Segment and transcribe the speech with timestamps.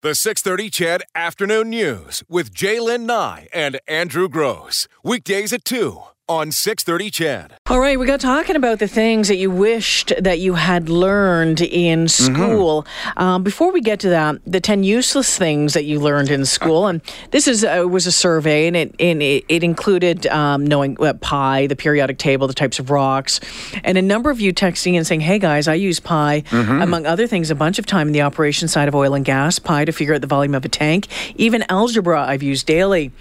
[0.00, 4.86] The 630 CHED Afternoon News with Jaylen Nye and Andrew Gross.
[5.02, 7.52] Weekdays at 2 on 630 CHED.
[7.68, 11.62] All right, we got talking about the things that you wished that you had learned
[11.62, 12.82] in school.
[12.82, 13.18] Mm-hmm.
[13.18, 16.86] Um, before we get to that, the 10 useless things that you learned in school.
[16.86, 20.96] And this is uh, was a survey, and it, and it, it included um, knowing
[21.00, 23.40] uh, pi, the periodic table, the types of rocks,
[23.82, 26.82] and a number of you texting and saying, hey guys, I use pi, mm-hmm.
[26.82, 29.58] among other things, a bunch of time in the operation side of oil and gas,
[29.58, 31.06] pi to figure out the volume of a tank,
[31.36, 33.12] even algebra I've used daily.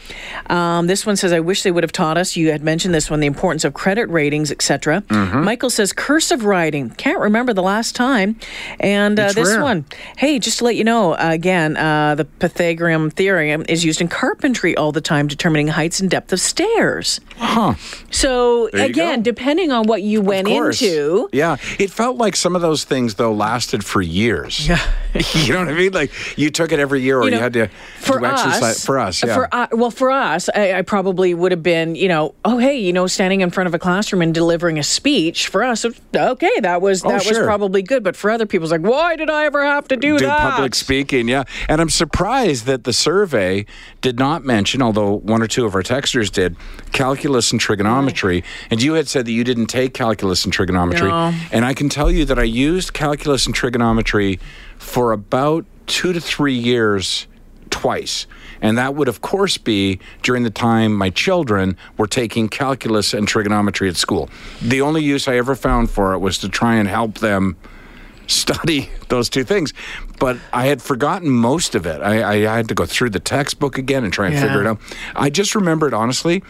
[0.50, 2.36] Um, this one says, I wish they would have taught us.
[2.36, 5.02] You had mentioned this one, the importance of credit ratings, etc.
[5.02, 5.44] Mm-hmm.
[5.44, 6.90] Michael says cursive writing.
[6.90, 8.40] Can't remember the last time.
[8.80, 9.62] And uh, this rare.
[9.62, 9.86] one,
[10.18, 14.08] hey, just to let you know, uh, again, uh, the Pythagorean theorem is used in
[14.08, 17.22] carpentry all the time, determining heights and depth of stairs.
[17.36, 17.76] Huh.
[18.10, 19.24] So again, go.
[19.24, 23.32] depending on what you went into, yeah, it felt like some of those things though
[23.32, 24.68] lasted for years.
[24.68, 24.82] Yeah.
[25.34, 25.94] you know what I mean?
[25.94, 27.68] Like you took it every year, or you, know, you had to
[28.00, 29.24] for do us, exercise for us.
[29.24, 29.34] Yeah.
[29.34, 32.78] For uh, well, for us, I, I probably would have been, you know, oh hey,
[32.78, 36.60] you know, standing in front of a classroom and delivering a speech for us okay
[36.62, 37.40] that was oh, that sure.
[37.40, 39.96] was probably good but for other people it's like why did i ever have to
[39.96, 43.66] do, do that public speaking yeah and i'm surprised that the survey
[44.02, 46.56] did not mention although one or two of our texters did
[46.92, 51.34] calculus and trigonometry and you had said that you didn't take calculus and trigonometry no.
[51.52, 54.40] and i can tell you that i used calculus and trigonometry
[54.78, 57.28] for about two to three years
[57.70, 58.28] twice
[58.62, 63.28] and that would, of course, be during the time my children were taking calculus and
[63.28, 64.30] trigonometry at school.
[64.62, 67.56] The only use I ever found for it was to try and help them
[68.28, 69.74] study those two things.
[70.20, 72.02] But I had forgotten most of it.
[72.02, 74.42] I, I had to go through the textbook again and try and yeah.
[74.42, 74.80] figure it out.
[75.16, 76.44] I just remembered, honestly,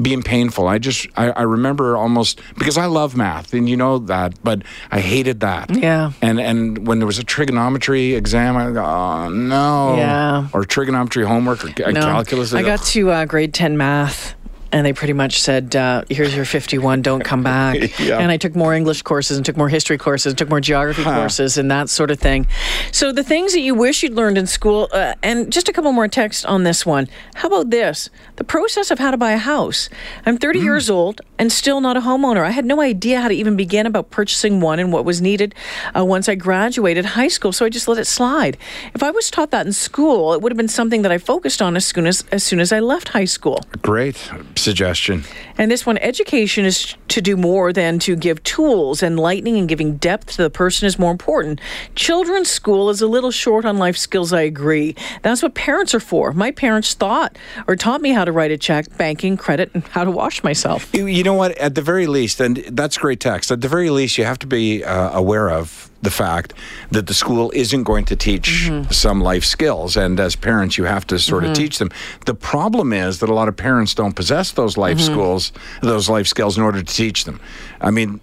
[0.00, 0.66] being painful.
[0.66, 4.62] I just I, I, remember almost because I love math and you know that, but
[4.90, 5.74] I hated that.
[5.74, 6.12] Yeah.
[6.20, 9.96] And and when there was a trigonometry exam, I go, oh no.
[9.96, 10.48] Yeah.
[10.52, 12.00] Or trigonometry homework or no.
[12.00, 12.52] calculus.
[12.52, 14.34] I got to uh, grade ten math
[14.74, 17.00] and they pretty much said, uh, "Here's your 51.
[17.00, 18.18] Don't come back." yeah.
[18.18, 21.04] And I took more English courses and took more history courses, and took more geography
[21.04, 21.14] huh.
[21.14, 22.48] courses, and that sort of thing.
[22.90, 25.92] So the things that you wish you'd learned in school, uh, and just a couple
[25.92, 27.08] more texts on this one.
[27.36, 28.10] How about this?
[28.36, 29.88] The process of how to buy a house.
[30.26, 30.64] I'm 30 mm.
[30.64, 32.44] years old and still not a homeowner.
[32.44, 35.54] I had no idea how to even begin about purchasing one and what was needed
[35.96, 37.52] uh, once I graduated high school.
[37.52, 38.56] So I just let it slide.
[38.94, 41.62] If I was taught that in school, it would have been something that I focused
[41.62, 43.60] on as soon as as soon as I left high school.
[43.82, 44.16] Great
[44.64, 45.24] suggestion.
[45.56, 49.02] And this one education is to do more than to give tools.
[49.02, 51.60] and Enlightening and giving depth to the person is more important.
[51.94, 54.96] Children's school is a little short on life skills, I agree.
[55.22, 56.32] That's what parents are for.
[56.32, 57.38] My parents thought
[57.68, 60.92] or taught me how to write a check, banking, credit, and how to wash myself.
[60.92, 61.56] You, you know what?
[61.58, 64.46] At the very least, and that's great text, at the very least, you have to
[64.46, 66.54] be uh, aware of the fact
[66.90, 68.90] that the school isn't going to teach mm-hmm.
[68.90, 69.96] some life skills.
[69.96, 71.52] And as parents, you have to sort mm-hmm.
[71.52, 71.90] of teach them.
[72.26, 75.12] The problem is that a lot of parents don't possess those life mm-hmm.
[75.12, 77.40] schools, those life skills in order to teach them.
[77.80, 78.20] I mean,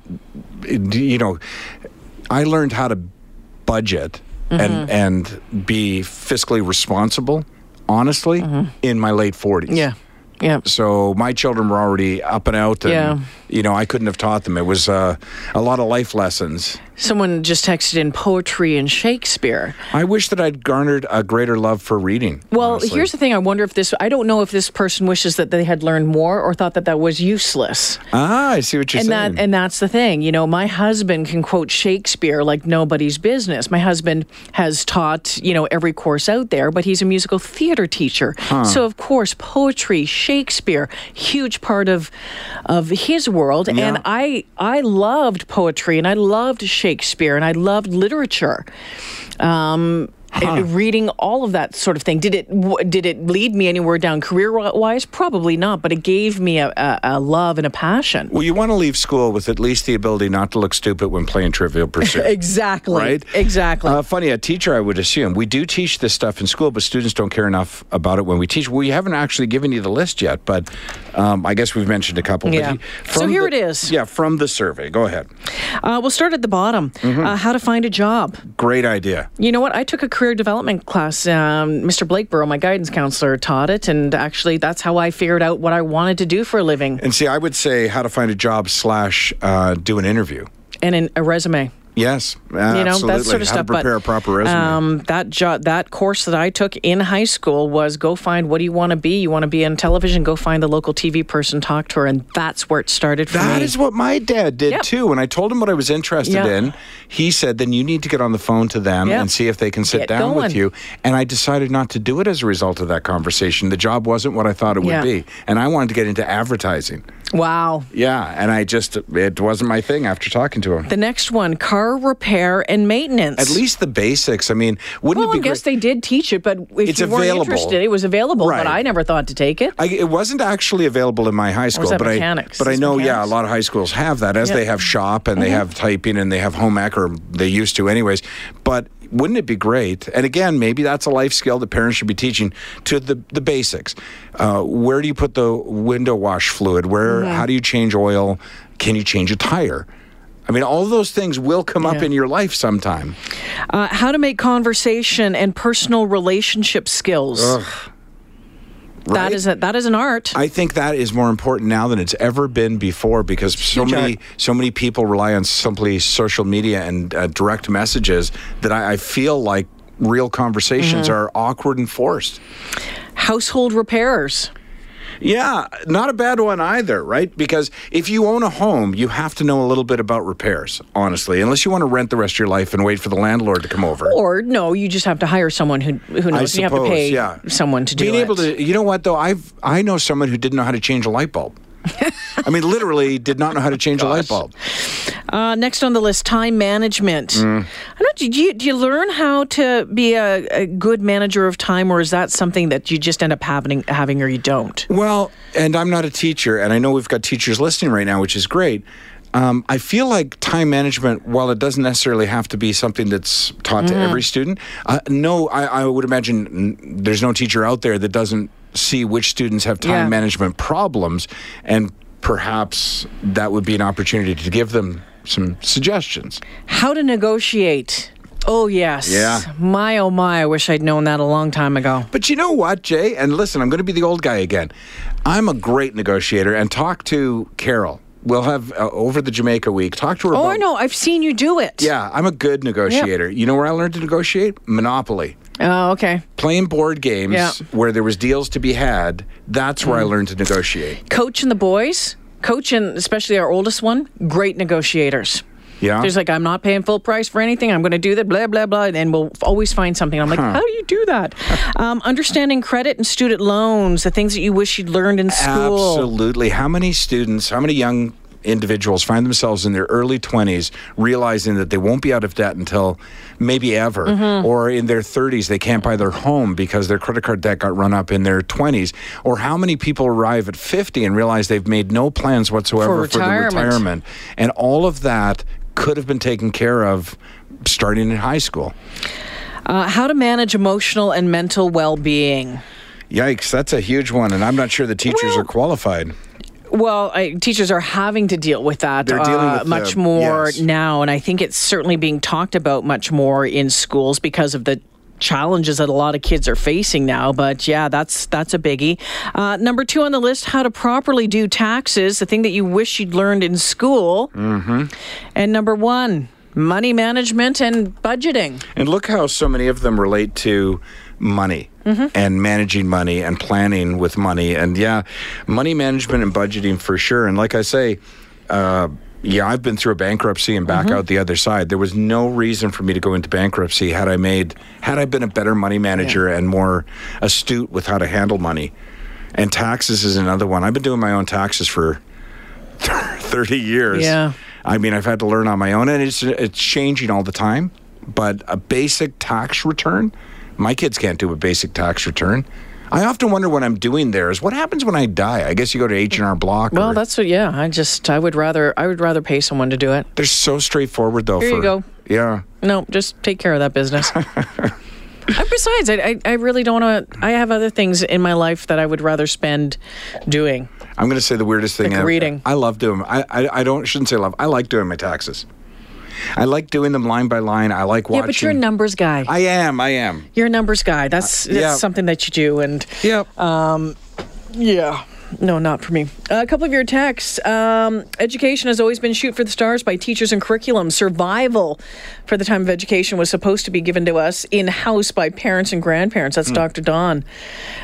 [0.63, 1.39] you know,
[2.29, 2.95] I learned how to
[3.65, 4.91] budget and, mm-hmm.
[4.91, 7.45] and be fiscally responsible,
[7.87, 8.69] honestly, mm-hmm.
[8.81, 9.75] in my late 40s.
[9.75, 9.93] Yeah.
[10.41, 10.61] Yeah.
[10.65, 13.19] So my children were already up and out, and yeah.
[13.47, 14.57] you know I couldn't have taught them.
[14.57, 15.15] It was uh,
[15.53, 16.79] a lot of life lessons.
[16.95, 19.75] Someone just texted in poetry and Shakespeare.
[19.91, 22.43] I wish that I'd garnered a greater love for reading.
[22.51, 22.89] Well, honestly.
[22.89, 23.33] here's the thing.
[23.33, 23.93] I wonder if this.
[23.99, 26.85] I don't know if this person wishes that they had learned more or thought that
[26.85, 27.97] that was useless.
[28.13, 29.35] Ah, I see what you're and saying.
[29.35, 30.21] That, and that's the thing.
[30.21, 33.71] You know, my husband can quote Shakespeare like nobody's business.
[33.71, 37.87] My husband has taught you know every course out there, but he's a musical theater
[37.87, 38.35] teacher.
[38.37, 38.63] Huh.
[38.65, 42.11] So of course, poetry, Shakespeare, huge part of
[42.67, 43.69] of his world.
[43.69, 43.87] Yeah.
[43.87, 48.65] And I I loved poetry and I loved Shakespeare Shakespeare and I loved literature.
[49.39, 50.63] Um, Huh.
[50.63, 52.19] reading all of that sort of thing.
[52.19, 55.05] Did it did it lead me anywhere down career wise?
[55.05, 58.29] Probably not, but it gave me a, a, a, love and a passion.
[58.31, 61.09] Well, you want to leave school with at least the ability not to look stupid
[61.09, 62.25] when playing Trivial Pursuit.
[62.25, 62.95] exactly.
[63.01, 63.25] Right.
[63.33, 63.89] Exactly.
[63.89, 66.83] Uh, funny, a teacher I would assume we do teach this stuff in school, but
[66.83, 68.69] students don't care enough about it when we teach.
[68.69, 70.69] We haven't actually given you the list yet, but
[71.13, 72.53] um, I guess we've mentioned a couple.
[72.53, 72.77] Yeah.
[73.05, 73.91] So here the, it is.
[73.91, 74.89] Yeah, from the survey.
[74.89, 75.27] Go ahead.
[75.83, 76.91] Uh, we'll start at the bottom.
[76.91, 77.25] Mm-hmm.
[77.25, 78.37] Uh, how to find a job.
[78.57, 79.29] Great idea.
[79.37, 79.75] You know what?
[79.75, 81.25] I took a career development class.
[81.25, 82.07] Um, Mr.
[82.07, 85.81] Blakeborough, my guidance counselor, taught it, and actually, that's how I figured out what I
[85.81, 86.99] wanted to do for a living.
[87.01, 90.45] And see, I would say how to find a job slash uh, do an interview
[90.83, 91.71] and in a resume.
[91.93, 93.17] Yes, you know absolutely.
[93.17, 93.65] that sort of How stuff.
[93.67, 94.55] to prepare but, a proper resume.
[94.57, 98.59] Um, that jo- that course that I took in high school was go find what
[98.59, 99.19] do you want to be.
[99.21, 100.23] You want to be in television.
[100.23, 103.39] Go find the local TV person, talk to her, and that's where it started for
[103.39, 103.63] That me.
[103.65, 104.81] is what my dad did Yep.
[104.83, 105.07] too.
[105.07, 106.45] When I told him what I was interested Yeah.
[106.57, 106.73] in,
[107.07, 109.19] he said, "Then you need to get on the phone to them Yep.
[109.21, 110.71] and see if they can sit Get down with you."
[111.03, 113.67] And I decided not to do it as a result of that conversation.
[113.69, 116.27] The job wasn't what I thought it would be, and I wanted to get into
[116.29, 117.03] advertising.
[117.33, 117.83] Wow.
[117.93, 120.87] Yeah, and I just it wasn't my thing after talking to him.
[120.87, 123.39] The next one, car repair and maintenance.
[123.39, 124.49] At least the basics.
[124.51, 125.75] I mean, wouldn't Well, it I guess great?
[125.75, 127.41] they did teach it, but if It's you weren't available.
[127.43, 128.47] interested, it was available.
[128.47, 128.63] Right.
[128.63, 129.73] But I never thought to take it.
[129.79, 132.59] I, it wasn't actually available in my high school, but mechanics?
[132.59, 134.55] I but I Is know yeah, a lot of high schools have that as Yeah.
[134.55, 135.55] they have shop and they mm-hmm.
[135.55, 138.21] have typing and they have home ec or they used to anyways.
[138.63, 140.07] But wouldn't it be great?
[140.09, 142.53] And again, maybe that's a life skill that parents should be teaching
[142.85, 143.95] to the the basics.
[144.35, 146.85] Uh, where do you put the window wash fluid?
[146.85, 148.39] Where how do you change oil?
[148.77, 149.85] Can you change a tire?
[150.47, 153.15] I mean, all those things will come up in your life sometime.
[153.69, 157.39] Uh, how to make conversation and personal relationship skills.
[157.39, 157.91] That
[159.07, 159.31] right?
[159.31, 160.35] is a, that is an art.
[160.35, 163.91] I think that is more important now than it's ever been before because so Huge
[163.91, 164.25] many art.
[164.37, 168.31] so many people rely on simply social media and uh, direct messages
[168.61, 169.67] that I, I feel like
[169.99, 171.13] real conversations Mm-hmm.
[171.13, 172.39] are awkward and forced.
[173.15, 174.49] Household repairers.
[175.21, 177.35] Yeah, not a bad one either, right?
[177.37, 180.81] Because if you own a home, you have to know a little bit about repairs,
[180.95, 183.15] honestly, unless you want to rent the rest of your life and wait for the
[183.15, 184.11] landlord to come over.
[184.11, 186.55] Or no, you just have to hire someone who who knows.
[186.55, 187.39] I you have to suppose, pay yeah.
[187.47, 188.11] someone to do it.
[188.11, 190.71] Being able to, you know what though, I've I know someone who didn't know how
[190.71, 191.57] to change a light bulb.
[192.45, 194.53] I mean, literally did not know how to change a light bulb.
[195.31, 197.29] Uh, next on the list, time management.
[197.31, 197.65] Mm.
[197.97, 198.15] I don't.
[198.17, 202.01] Did you do you learn how to be a, a good manager of time, or
[202.01, 204.85] is that something that you just end up having having or you don't?
[204.89, 208.19] Well, and I'm not a teacher, and I know we've got teachers listening right now,
[208.19, 208.83] which is great.
[209.33, 213.53] Um, I feel like time management, while it doesn't necessarily have to be something that's
[213.63, 217.97] taught to every student, uh, no, I, I would imagine there's no teacher out there
[217.97, 220.07] that doesn't see which students have time Yeah.
[220.09, 221.29] management problems,
[221.63, 226.41] and perhaps that would be an opportunity to give them some suggestions.
[226.65, 228.11] How to negotiate.
[228.47, 229.11] Oh yes.
[229.11, 229.41] Yeah.
[229.59, 230.41] My oh my.
[230.41, 232.05] I wish I'd known that a long time ago.
[232.11, 233.15] But you know what, Jay?
[233.15, 234.71] And listen, I'm going to be the old guy again.
[235.25, 238.01] I'm a great negotiator, and talk to Carol.
[238.23, 239.95] We'll have uh, over the Jamaica week.
[239.95, 240.35] Talk to her.
[240.35, 241.81] Oh about, no, I've seen you do it.
[241.81, 243.29] Yeah, I'm a good negotiator.
[243.29, 244.57] You know where I learned to negotiate?
[244.67, 245.37] Monopoly.
[245.59, 246.21] Oh okay.
[246.37, 247.35] Playing board games.
[247.35, 247.73] Mm.
[247.73, 249.25] where there was deals to be had.
[249.47, 251.09] That's where I learned to negotiate.
[251.09, 252.15] Coach and the boys.
[252.41, 255.43] Coach and especially our oldest one, great negotiators.
[255.81, 255.99] Yeah.
[256.01, 257.71] There's like, I'm not paying full price for anything.
[257.71, 258.83] I'm going to do that, blah, blah, blah.
[258.83, 260.19] And we'll always find something.
[260.21, 261.33] I'm like, how do you do that?
[261.75, 265.95] um, understanding credit and student loans, the things that you wish you'd learned in school.
[265.97, 266.49] Absolutely.
[266.49, 271.69] How many students, how many young individuals find themselves in their early 20s realizing that
[271.69, 272.99] they won't be out of debt until
[273.39, 274.45] maybe ever Mm-hmm.
[274.45, 277.75] or in their 30s they can't buy their home because their credit card debt got
[277.75, 281.67] run up in their 20s or how many people arrive at 50 and realize they've
[281.67, 283.51] made no plans whatsoever For retirement.
[283.53, 284.03] the retirement
[284.37, 285.43] and all of that
[285.75, 287.17] could have been taken care of
[287.67, 288.73] starting in high school
[289.65, 292.59] Uh, how to manage emotional and mental well being.
[293.11, 296.13] yikes that's a huge one and i'm not sure the teachers Well- are qualified
[296.71, 300.59] Well, I, teachers are having to deal with that uh, with much more yes.
[300.59, 304.63] now, and I think it's certainly being talked about much more in schools because of
[304.63, 304.79] the
[305.19, 307.33] challenges that a lot of kids are facing now.
[307.33, 308.99] But yeah, that's that's a biggie.
[309.35, 312.63] Uh, number two on the list: how to properly do taxes, the thing that you
[312.63, 314.29] wish you'd learned in school.
[314.29, 314.85] Mm-hmm.
[315.35, 318.63] And number one: money management and budgeting.
[318.77, 320.79] And look how so many of them relate to
[321.19, 324.55] money and managing money and planning with money.
[324.55, 325.03] And yeah,
[325.47, 327.27] money management and budgeting for sure.
[327.27, 327.99] And like I say,
[328.49, 328.89] uh,
[329.23, 331.69] yeah, I've been through a bankruptcy and back out the other side.
[331.69, 335.05] There was no reason for me to go into bankruptcy had I made had I
[335.05, 336.85] been a better money manager and more
[337.21, 338.73] astute with how to handle money.
[339.35, 340.63] And taxes is another one.
[340.63, 341.99] I've been doing my own taxes for
[342.79, 344.03] 30 years.
[344.03, 344.33] Yeah.
[344.65, 347.31] I mean, I've had to learn on my own, and it's it's changing all the
[347.31, 347.71] time.
[348.07, 350.11] But a basic tax return,
[350.57, 352.45] my kids can't do a basic tax return.
[352.91, 355.47] I often wonder what I'm doing there is what happens when I die?
[355.47, 356.73] I guess you go to H and R Block.
[356.73, 357.25] Well, or- that's what.
[357.27, 360.05] Yeah, I just I would rather I would rather pay someone to do it.
[360.15, 361.39] they're so straightforward though.
[361.39, 361.83] Here for, you go.
[362.07, 362.41] Yeah.
[362.61, 364.11] No, just take care of that business.
[365.27, 367.19] Uh, Besides, I, I, I really don't want to.
[367.25, 369.77] I have other things in my life that I would rather spend
[370.27, 370.67] doing.
[370.97, 371.91] I'm going to say the weirdest thing.
[371.91, 372.07] Like ever.
[372.07, 372.41] reading.
[372.43, 373.03] I love doing.
[373.03, 374.33] I, I I don't shouldn't say love.
[374.39, 375.45] I like doing my taxes.
[376.35, 377.71] I like doing them line by line.
[377.71, 378.23] I like watching.
[378.23, 379.25] Yeah, but you're a numbers guy.
[379.27, 379.79] I am.
[379.79, 380.25] I am.
[380.33, 381.07] you're a numbers guy.
[381.07, 381.75] That's, uh, that's yeah.
[381.75, 382.59] something that you do.
[382.59, 383.37] And Yep.
[383.39, 383.95] Um,
[384.53, 385.05] yeah,
[385.39, 386.07] no, not for me.
[386.29, 387.43] a couple of your texts.
[387.45, 390.91] Um, education has always been shoot for the stars by teachers and curriculum.
[390.91, 391.79] Survival
[392.25, 395.29] for the time of education was supposed to be given to us in house by
[395.29, 396.35] parents and grandparents.
[396.35, 396.55] That's mm.
[396.55, 396.81] Dr.
[396.81, 397.23] Don.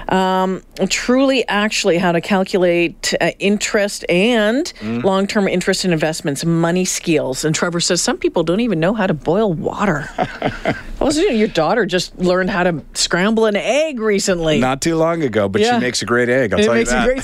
[0.09, 5.03] Um, truly, actually, how to calculate uh, interest and mm.
[5.03, 7.45] long term interest in investments, money skills.
[7.45, 10.09] And Trevor says some people don't even know how to boil water.
[10.99, 14.59] well, your daughter just learned how to scramble an egg recently.
[14.59, 15.75] Not too long ago, but yeah.
[15.75, 16.53] she makes a great egg.
[16.53, 17.23] I'll it makes a great